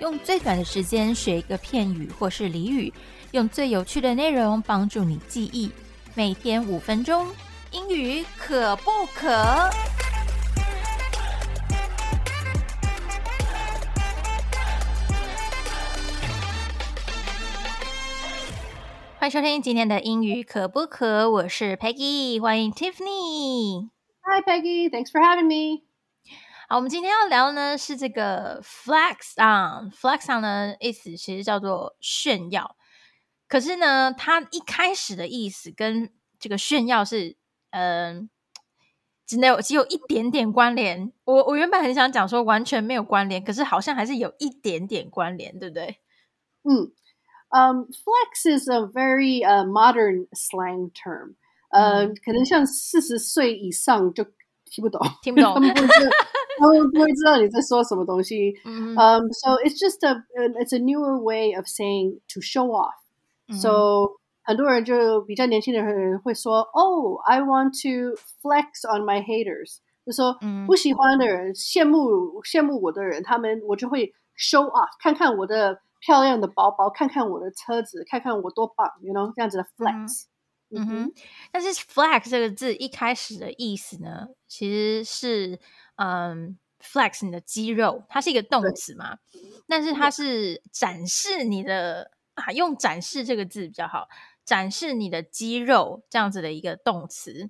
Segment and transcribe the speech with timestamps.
[0.00, 2.90] 用最短的时间学一个片语或是俚语，
[3.32, 5.70] 用最有趣的内容帮助你记忆。
[6.14, 7.26] 每天五分钟，
[7.72, 9.68] 英语可不可？
[19.20, 21.28] 欢迎收听今天的英语可不可？
[21.28, 23.90] 我是 Peggy，欢迎 Tiffany。
[24.22, 24.88] Hi, Peggy.
[24.88, 25.82] Thanks for having me.
[26.68, 29.90] 好，我们今天要聊的呢是这个 flex on。
[29.90, 32.76] flex on 呢意思其实叫做炫耀，
[33.48, 37.36] 可是呢，它一开始的意思跟这个炫耀是，
[37.70, 38.30] 嗯、
[39.26, 41.12] 只能有只有一点点关联。
[41.24, 45.98] 我我原本很想讲说完全没有关联，可是好像还是有一点点关联，对不对
[46.62, 46.92] ？Mm.
[47.51, 51.35] Um, flex is a very uh, modern slang term.
[51.69, 54.23] 呃、可能像四十岁以上就
[54.65, 56.11] 听不懂， 听不懂他们不会知道，
[56.59, 58.53] 他们不会知道你在说什么东西。
[58.65, 60.23] 嗯 Um, so it's just a
[60.59, 62.93] it's a newer way of saying to show off.
[63.47, 79.64] 嗯 So 很多人就比较年轻的人会说，Oh, I want to flex on my haters，就说嗯不喜欢的人、羡慕羡慕我的人，他们我就会 show off，看看我的 漂亮的包包，看看我的车子，看看我多棒，you know 这样子的
[79.76, 80.24] flex。
[80.70, 81.12] 嗯哼，
[81.50, 85.58] 但是 flex 这个字一开始的意思呢，其实是
[85.96, 89.18] 嗯 flex 你的肌肉，它是一个动词嘛，
[89.66, 94.08] 但是它是展示你的啊，用展示这个字比较好，
[94.44, 97.48] 展示你的肌肉这样子的一个动词。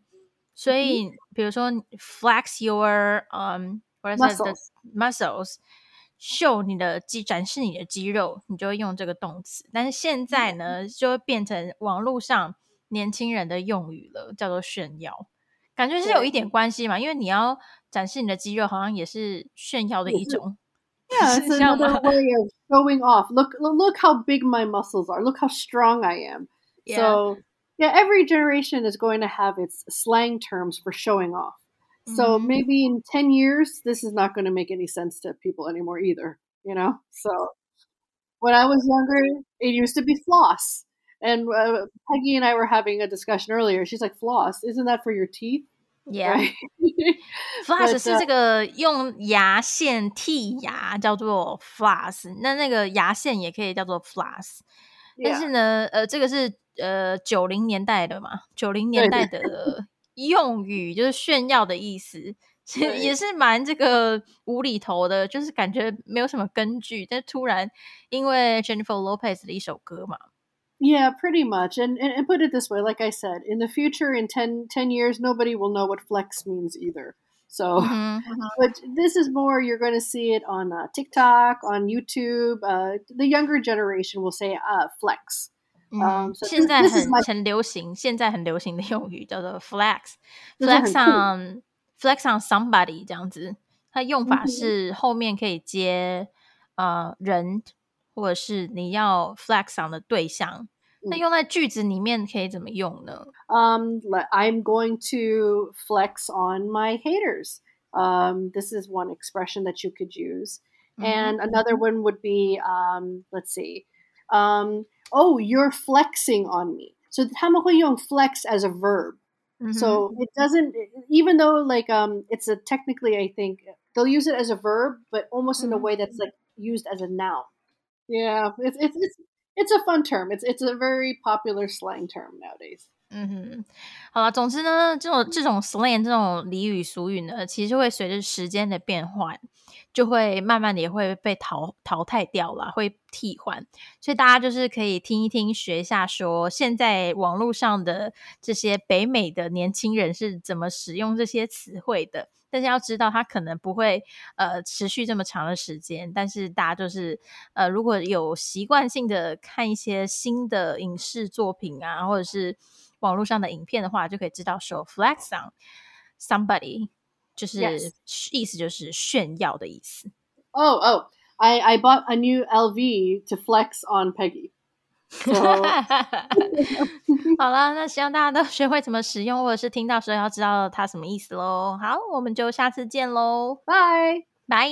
[0.54, 4.54] 所以，比如说 flex your um what is it the
[4.94, 5.56] muscles，
[6.18, 9.64] 秀你的肌，展示你的肌肉，你就会用这个动词。
[9.72, 12.54] 但是现在呢，就会变成网络上
[12.88, 15.28] 年轻人的用语了，叫做炫耀。
[15.74, 17.56] 感觉是有一点关系嘛，因为你要
[17.90, 20.58] 展示你的肌肉，好像也是炫耀的一种。
[21.08, 23.30] Yeah, it's another way of showing off.
[23.30, 25.22] Look, look, look how big my muscles are.
[25.22, 26.48] Look how strong I am.
[26.84, 26.96] Yeah.
[26.96, 27.36] So,
[27.78, 31.54] yeah, every generation is going to have its slang terms for showing off.
[32.15, 32.47] So Mhm.
[32.47, 35.99] maybe in 10 years, this is not going to make any sense to people anymore
[35.99, 36.99] either, you know?
[37.11, 37.29] So
[38.39, 39.23] when I was younger,
[39.59, 40.83] it used to be floss.
[41.21, 43.85] And uh, Peggy and I were having a discussion earlier.
[43.85, 45.63] She's like, floss, isn't that for your teeth?
[46.05, 46.33] Yeah.
[46.33, 46.53] Right?
[47.63, 54.59] Floss But, 是 uh, 这个用牙线剔牙叫做 floss，那那个牙线也可以叫做 floss。
[55.23, 55.39] 但 yeah.
[55.39, 59.39] 是呢，呃，这个是呃九零年代的嘛，九零年代的
[60.17, 67.69] 用语就是炫耀的意思，其实对也是蛮这个无厘头的，就是感觉没有什么根据，但突然
[68.09, 70.17] 因为 Jennifer Lopez 的一首歌嘛，
[70.79, 71.77] Yeah, pretty much.
[71.77, 74.67] And, and and put it this way, like I said, in the future, in 10,
[74.69, 77.15] 10 years, nobody will know what flex means either.
[77.47, 81.59] So, 嗯 哼 but this is more, you're going to see it on uh, TikTok,
[81.63, 82.63] on YouTube.
[82.63, 85.51] Uh, the younger generation will say uh, flex.
[85.90, 91.62] 嗯 Um, 现在很很流行，现在很流行的用语叫做很酷 on
[91.98, 93.56] flex on somebody 这样子，
[93.90, 96.28] 它用法是后面可以接
[96.76, 97.62] 呃人，
[98.14, 100.68] 或者是你要 flex on 的对象。
[101.02, 107.60] 那嗯用在句子里面可以怎么用呢？Um, le- I'm going to flex on my haters.
[107.92, 110.60] Um, this is one expression that you could use.
[111.00, 113.86] And another one would be, um, let's see,
[114.29, 116.95] um, oh, you're flexing on me.
[117.09, 119.17] So 他们会用 flex as a verb.
[119.59, 120.73] 嗯哼 So it doesn't,
[121.09, 123.59] even though like um, it's a technically, I think
[123.93, 125.81] they'll use it as a verb, but almost in a Mhm.
[125.81, 127.43] way that's like used as a noun.
[128.07, 129.15] Yeah, it's it's it's
[129.55, 130.31] it's a fun term.
[130.31, 132.87] It's it's a very popular slang term nowadays.
[133.11, 133.65] 嗯哼，
[134.11, 139.39] 好了，总之呢，这种这种 slang 这种俚语俗语呢，其实会随着时间的变换，
[139.92, 143.66] 就会慢慢的也会被淘淘汰掉了，会替换。
[144.00, 152.28] 所以大家就是可以听一听，学一下说，现在网络上的这些北美的年轻人是怎么使用这些词汇的。
[152.50, 154.02] 但是要知道，它可能不会
[154.36, 156.10] 呃持续这么长的时间。
[156.14, 157.20] 但是大家就是
[157.52, 162.56] 呃，如果有习惯性的看一些新的影视作品啊，或者是
[163.00, 165.52] 网络上的影片的话，就可以知道说 flex on
[166.18, 166.88] somebody
[167.38, 167.92] 就是.
[168.32, 170.10] 意思就是炫耀的意思。
[170.50, 171.02] Oh, oh,
[171.36, 174.50] I, I bought a new LV to flex on Peggy.
[177.38, 181.78] 好了，那希望大家都 学会怎么使用，或者是听到时候要知道它什么意思喽。
[181.80, 184.26] 好，我们就下次见喽，bye.
[184.46, 184.68] 拜。